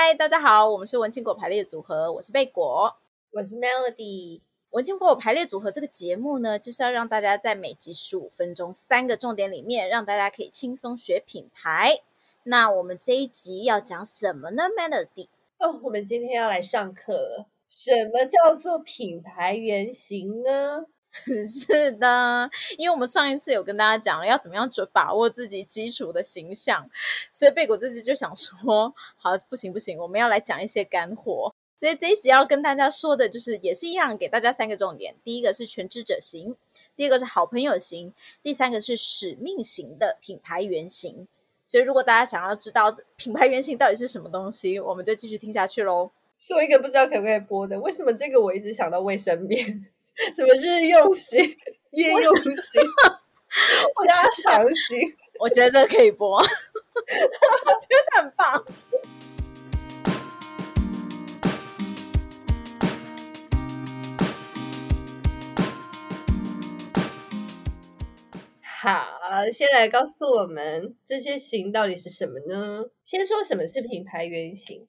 [0.00, 2.94] 嗨，大家好，我们是文青果排列组合，我是贝果，
[3.32, 4.40] 我是 Melody。
[4.70, 11.98] 文青果排列组合这个节目呢，就是要让大家在每集十五分钟三个重点里面，让大家可以轻松学品牌。
[12.44, 15.26] 那我们这一集要讲什么呢？Melody？
[15.58, 17.46] 哦，我们今天要来上课了。
[17.66, 20.86] 什么叫做品牌原型呢？
[21.46, 26.88] 是的，因为我们上一次有跟大家讲要怎么样准把握自己基础的形象，
[27.32, 31.54] 所以贝果这次就想说，好，不行不行，我们要来讲一些干货。
[31.80, 36.56] 所以这一集要跟大家说的就是，也是一样，给大家三个重点：第一个是全知者型，
[36.96, 38.12] 第二个是好朋友型，
[38.42, 41.28] 第三个是使命型的品牌原型。
[41.66, 46.10] 所以如果大家想要知道品牌原型到底是什么东西，我们就继续听下去喽。
[46.36, 49.86] 说一个不知道可不可以播的，为什么这个我一直想到卫生棉？
[50.34, 51.38] 什么日用型、
[51.92, 52.50] 夜用型、
[54.04, 55.14] 加长型？
[55.38, 56.48] 我觉得这个可以播，我觉
[58.10, 58.64] 得很棒。
[68.80, 69.06] 好，
[69.52, 72.90] 先来告诉我们这些型到底是什么呢？
[73.04, 74.88] 先说什么是品牌原型。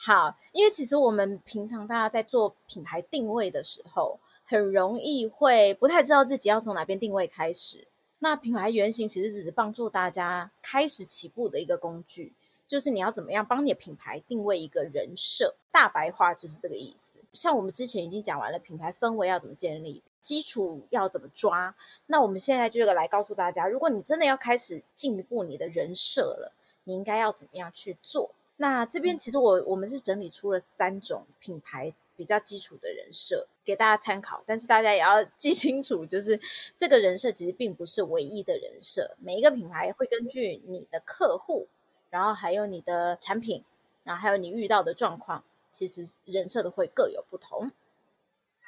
[0.00, 7.86] 好，因为其实我们平常大家在做品牌定位的时候，很容易会不太知道自己要从哪边定位开始。
[8.18, 12.32] 那品牌原型其实只是帮助大家开始起步的一个工具，
[12.66, 15.54] 就是你要怎么样帮你的品牌定位一个人设。
[15.70, 17.18] 大白话就是这个意思。
[17.34, 21.74] 像我们之前已经讲完了品牌氛围要怎么建立，基础要怎么抓。
[22.06, 26.52] 那我们现在就来告诉大家，如果你真的要开始进一步你的人设了，
[26.84, 28.30] 你应该要怎么样去做？
[28.56, 31.92] 那这边其实我我们是整理出了三种品牌。
[32.18, 36.40] 比较基础的人设给大家参考，但是大家也要记清楚，就是
[36.76, 39.16] 这个人设其实并不是唯一的人设。
[39.20, 41.68] 每一个品牌会根据你的客户，
[42.10, 43.64] 然后还有你的产品，
[44.02, 47.70] 然后还有你遇到的状况，其实人设都会各有不同。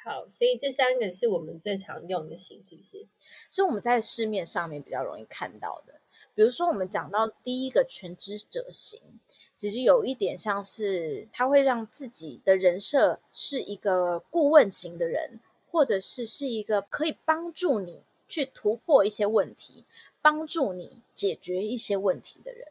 [0.05, 3.09] 好，所以这三个是我们最常用的型，是不是？
[3.50, 6.00] 是我们在市面上面比较容易看到的。
[6.41, 8.99] 比如说，我们讲到第一个全知者型。
[9.55, 15.39] 其实有一点像是，他会让自己的人设是一个顾问型的人，
[15.71, 19.84] 或者是是一个可以帮助你去突破一些问题，
[20.23, 22.69] 帮助你解决一些问题的人。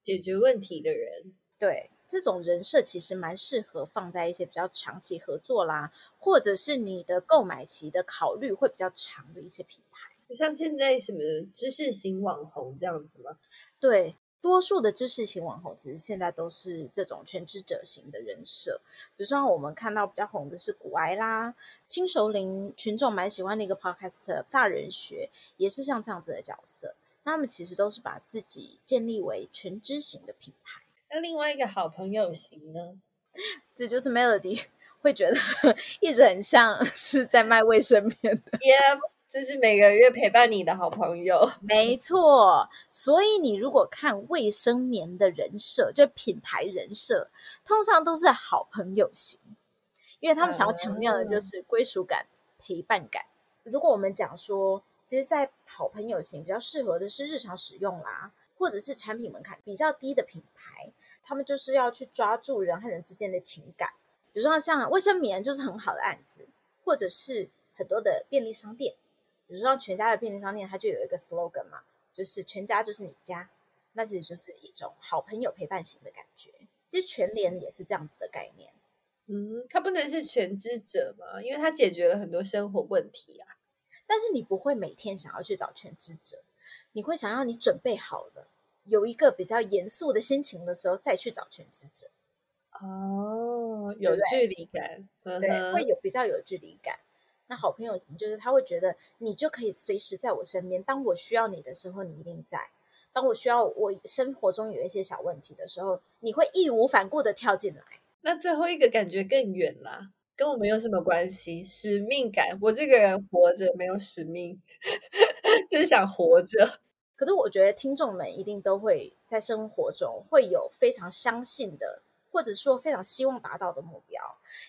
[0.00, 11.20] 解决问题的人，对，这种人设其实蛮适合放在一些比较长期合作啦，或者是你的购买期的考虑会比较长的一些品牌，就像现在什么
[11.54, 13.38] 知识型网红这样子吗？
[13.80, 14.12] 对。
[14.40, 18.80] 多数的知识型网红其实现在都是这种全知者型的人设，
[19.16, 21.52] 比如说我们看到比较红的是古埃啦，
[21.88, 26.94] 轻熟龄群众蛮喜欢的一个 podcast 大人学，也是像这样子的角色。
[27.24, 30.82] 那他们其实都是把自己建立为全知型的品牌。
[31.10, 32.96] 那另外一个好朋友型呢？
[33.74, 34.64] 这就是 Melody
[35.00, 35.36] 会觉得
[36.00, 38.40] 一直很像是在卖卫生棉.
[39.30, 42.66] 这是每个月陪伴你的好朋友， 没错。
[42.90, 47.28] 所以你如果看卫生棉的人设，就品牌人设，
[47.62, 49.38] 通常都是好朋友型，
[50.20, 52.26] 因为他们想要强调的就是归属感、
[52.58, 53.22] 陪伴感。
[53.64, 60.90] 如果我们讲说，其实，在好朋友型比较适合的是日常使用啦，或者是产品门槛比较低的品牌，
[61.22, 63.90] 他们就是要去抓住人和人之间的情感。
[64.32, 66.48] 比如说像卫生棉就是很好的案子，
[66.82, 68.94] 或者是很多的便利商店。
[69.48, 71.80] 比如说，全家的便利商店，它就有一个 slogan 嘛，
[72.12, 73.48] 就是全家就是你家，
[73.94, 76.50] 那其实就是一种好朋友陪伴型的感觉。
[76.86, 78.70] 其实全联也是这样子的概念。
[79.26, 83.56] 嗯，它不能是全知者嘛，因为它解决了很多生活问题啊。
[84.06, 86.38] 但是你不会每天想要去找全知者，
[86.92, 88.48] 你会想要你准备好了，
[88.84, 92.08] 有一个比较严肃的心情的时候再去找全知者。
[92.80, 96.98] 哦，有距离感，对，会有比较有距离感。
[97.48, 102.58] 那好朋友型就是他会觉得你就可以随时在我身边，当我需要你的时候，你一定在；
[103.12, 107.82] 当我需要我生活中有一些小问题的时候，你会义无反顾的跳进来。
[108.20, 111.64] 那最后一个感觉更远啦，跟我们有什么关系？
[111.64, 114.60] 使命感，我这个人活着没有使命，
[115.70, 116.80] 就是想活着。
[117.16, 124.22] 可是我觉得听众们一定都会在生活中会有非常相信的，或者说非常希望达到的目标，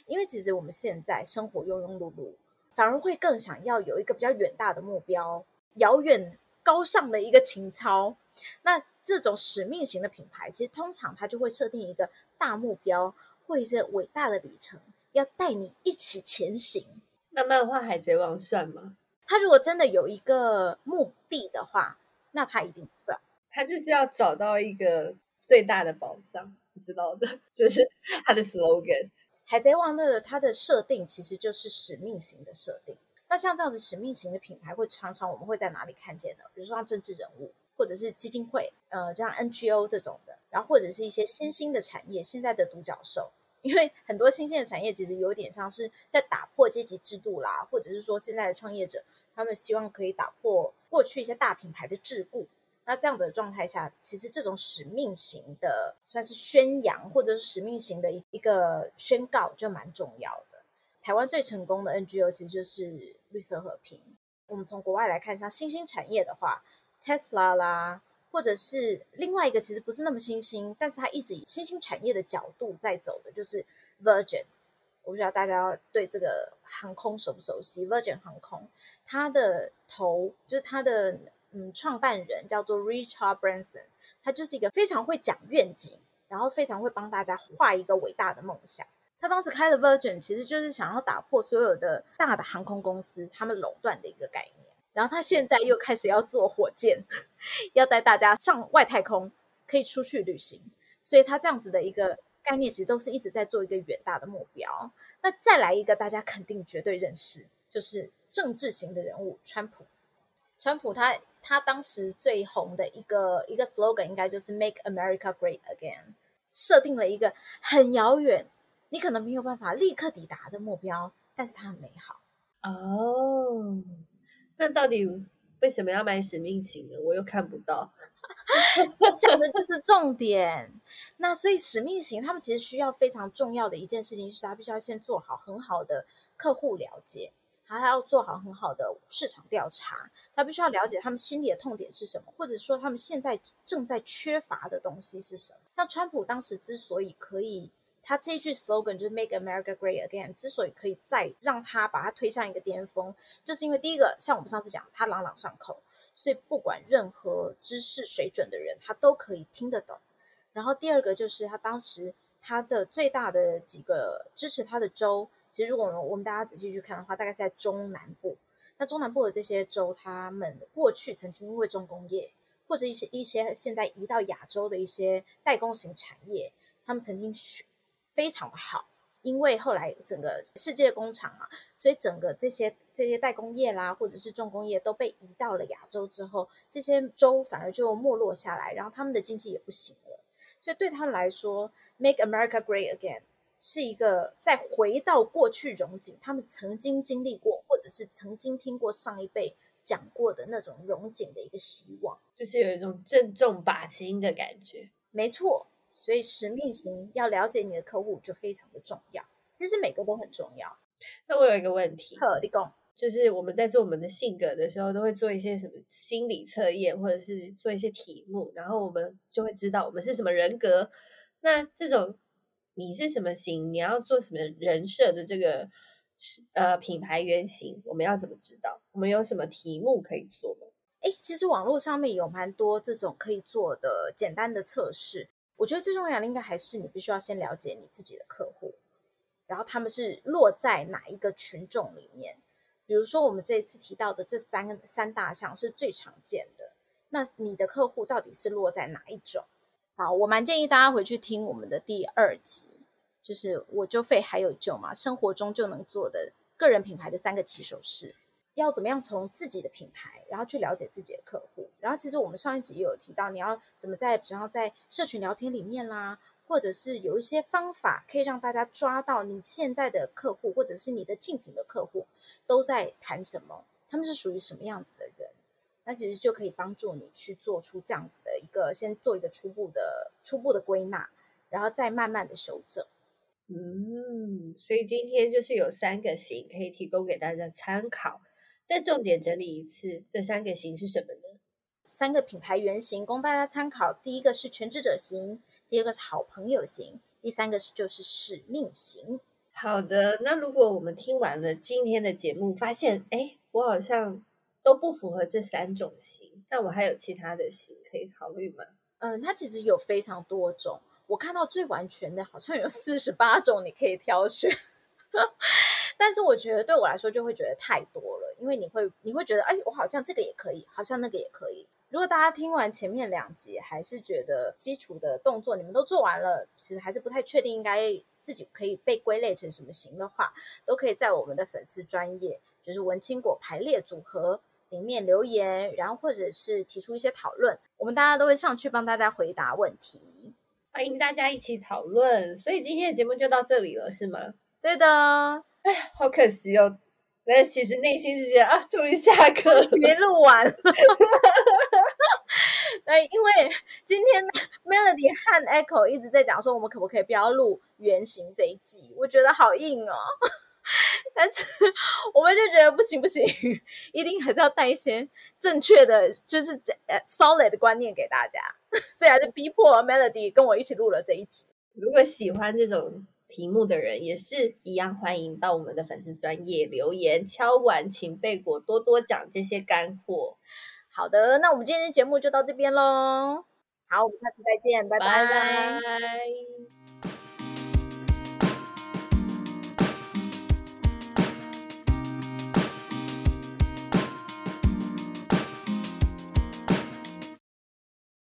[0.08, 2.36] 因为其实我们现在生活庸庸碌碌。
[2.72, 5.46] 反而会更想要有一个比较远大的目标，
[5.76, 8.16] 遥远高尚的一个情操。
[8.62, 13.14] 那这种使命型的品牌，其实通常它就会设定一个大目标，
[13.48, 14.80] 或者是伟大的旅程，
[15.12, 16.86] 要带你一起前行。
[17.32, 18.96] 那漫画《海贼王》算吗？
[19.26, 22.00] 他如果真的有一个目的的话，
[22.32, 23.20] 那他一定算。
[23.52, 26.56] 它就是要找到一个最大的宝藏。
[26.74, 27.92] 你知道的， 就是
[28.26, 29.10] 他的 slogan。
[29.52, 32.96] 海贼王的它的设定其实就是使命型的设定。
[33.28, 36.44] 那像这样子使命型的品牌，会常常我们会在哪里看见呢？
[36.54, 43.32] 比如说像政治人物，或者是基金会，呃，就像 NGO 这种的，然后或者是一些新兴的产业，现在的独角兽。
[43.64, 49.04] 因为很多新兴的产业其实有点像是在打破阶级制度啦，或者是说现在的创业者
[49.36, 52.46] 他们希望可以打破过去一些大品牌的桎梏。
[52.90, 60.58] 那这样子的状态下，其实这种使命型的算是宣扬，或者是使命型的一一个宣告就蛮重要的。
[61.00, 64.02] 台湾最成功的 NGO 其实就是绿色和平。
[64.48, 66.64] 我们从国外来看，像新兴产业的话
[67.00, 68.02] ，Tesla 啦。
[68.32, 73.66] 或者是另外一个，其实不是那么新兴，但是它一直以新兴产业的角度在走的，就是
[74.04, 74.44] Virgin。
[75.02, 78.68] 我不知道大家对这个航空熟不熟悉？Virgin 航空，
[79.04, 81.18] 它的头就是它的
[81.52, 83.86] 嗯创办人叫做 Richard Branson，
[84.24, 88.86] 他就是一个非常会讲愿景，然后非常会帮大家画一个伟大的梦想。
[89.20, 94.70] 他当时开的 Virgin 其实就是想要打破所有的大的航空公司他们垄断的一个概念。
[94.92, 97.06] 然后他现在又开始要做火箭，
[97.74, 99.32] 要带大家上外太空，
[99.68, 100.62] 可以出去旅行。
[101.02, 104.92] 所以他这样子的一个概念，其实都是一直在做一个远大的目标。
[105.22, 109.86] 那再来一个，大家肯定绝对认识，就是政治型的人物川普。
[110.60, 116.14] 川普他他当时最红的一个一个 slogan，应该就是 “Make America Great Again”，
[116.52, 118.46] 设定了一个很遥远，
[118.90, 122.22] 你可能没有办法立刻抵达的目标，但是它很美好
[122.70, 123.82] 哦。
[124.58, 125.08] 那到底
[125.62, 127.00] 为什么要买使命型的？
[127.00, 127.94] 我又看不到，
[129.18, 130.74] 讲的就是重点。
[131.16, 137.32] 那所以使命型，他们其实需要非常重要的一件事情，是他必须要先做好很好的客户了解，
[137.70, 145.60] 他还要做好很好的市场调查，他必须要了解他们心里的痛点是什么，或者说他们现在正在缺乏的东西是什么。
[145.72, 147.72] 像川普当时之所以可以。
[148.02, 153.14] 他这句 slogan 就是 Make America Great Again，之所以可以再让他把它推上一个巅峰，
[153.44, 155.84] 就是因为第一个，像我们上次讲，他朗朗上口，
[156.16, 160.00] 所以不管任何知识水准的人，他都可以听得懂。
[160.54, 168.38] 然后第二个就是他当时他的最大的几个支持他的州，其实如果我们我们大家仔细去看的话，大概是在中南部。
[168.78, 172.32] 那中南部的这些州，他们过去曾经因为重工业
[172.68, 176.54] 或者一些一些现在移到亚洲的一些代工型产业，
[176.86, 177.36] 他们曾经
[178.14, 178.88] 非常的好，
[179.22, 189.96] 因为后来整个世界工厂嘛，所以整个这些这些代工业啦，或者是重工业都被移到了亚洲之后，这些州反而就没落下来，然后他们的经济也不行。
[190.70, 193.22] 所以对他们来说，Make America Great Again
[193.58, 204.88] 是一个再回到过去荣景，他们曾经经历过，或者是曾经听过上一辈讲过的那种荣景的一个希望，就是有一种正中靶心的感觉。
[205.10, 205.66] 没错。
[205.92, 210.78] 所以使命型要了解你的客户就非常的重要，其实每个都很重要。
[211.26, 220.92] 那我有一个问题，好，你讲，就是我们在做我们的性格的时候，都会做一些什么心理测验，或者是做一些题目，然后我们就会知道我们是什么人格。
[221.40, 222.18] 那这种
[222.74, 225.70] 你是什么型，你要做什么人设的这个
[226.52, 228.82] 呃品牌原型，我们要怎么知道？
[228.92, 230.68] 我们有什么题目可以做吗？
[231.00, 235.30] 诶，其实网络上面有蛮多这种可以做的简单的测试。
[235.56, 238.76] 我觉得最重要的应该还是你必须要先了解你自己的客户，
[239.48, 242.36] 然后他们是落在哪一个群众里面。
[242.90, 246.72] 比如说我们这一次提到的这三个三大项是最常见的，
[247.10, 249.44] 那你的客户到底是落在哪一种？
[249.96, 252.66] 好，我蛮建议大家回去听我们的第二集，
[253.22, 258.16] 就是我就废还有救嘛，生活中就能做的个人品牌的三个起手式。
[258.56, 261.70] 要怎么样从自己的品牌，然后去了解自己的客户？
[261.80, 266.20] 然后其实我们上一集也有提到，你要怎么在，比方在社群聊天里面啦，
[266.50, 272.08] 或者是有一些方法可以让大家抓到你现在的客户，或者是你的竞品的客户
[272.48, 275.30] 都在谈什么，他们是属于什么样子的人？
[275.86, 281.12] 那其实就可以帮助你去做出这样子的一个，先做一个初步的初步的归纳，
[281.52, 282.84] 然后再慢慢的修正。
[283.48, 288.22] 嗯，所以今天就是有三个型可以提供给大家参考。
[288.68, 291.40] 再重点整理一次，这三个型是什么呢？
[291.86, 293.94] 三个品牌原型供大家参考。
[293.94, 299.20] 第一个是全职者型，第二个是好朋友型，第三个是就是使命型。
[299.52, 304.26] 好的，那如果我们听完了今天的节目，发现哎，我好像
[304.64, 308.66] 都不符合这三种型，那我还有其他的型可以考虑吗？
[308.98, 314.50] 嗯，它其实有非常多种，我看到最完全的好像有四十八种，你可以挑选。
[315.98, 321.68] 但是我觉得对我来说就会觉得太多了，因为你会你会觉得，哎，我好像这个也可以，好像那个也可以。
[321.90, 327.80] 如果大家听完前面两集，还是觉得基础的动作你们都做完了，其实还是不太确定应该
[328.22, 330.32] 自己可以被归类成什么型的话，
[330.68, 340.36] 都可以在我们的粉丝专业，就是文青果排列组合里面留言，然后或者是提出一些讨论，我们大家都会上去帮大家回答问题，
[340.72, 342.38] 欢迎大家一起讨论。
[342.38, 344.36] 所以今天的节目就到这里了，是吗？
[344.62, 345.44] 对的。
[345.64, 346.78] 哎，好可惜哦。
[347.26, 350.46] 但其实内心是觉得啊，终于下课了， 没录完。
[352.90, 353.32] 哎，因为
[353.86, 354.26] 今天
[354.64, 358.92] Melody 和 Echo 一直在讲说，我们可不可以不要录原型这一季？
[358.98, 359.96] 我觉得好硬哦。
[361.14, 361.46] 但是
[362.14, 363.24] 我们就觉得不行不行，
[363.94, 365.08] 一定还是要带一些
[365.40, 368.40] 正确的，就是呃 solid 的观念给大家。
[368.92, 371.46] 所以还是逼迫 Melody 跟我一起录了这一集。
[371.74, 373.06] 如果喜欢这种。
[373.32, 380.40] 题目的人也是一样，欢迎到我们的粉丝专业留言敲碗，请贝果多多讲这些干货。
[381.00, 383.46] 好的，那我们今天的节目就到这边喽。
[383.88, 385.06] 好，我们下次再见，拜拜。
[385.06, 386.79] 拜拜。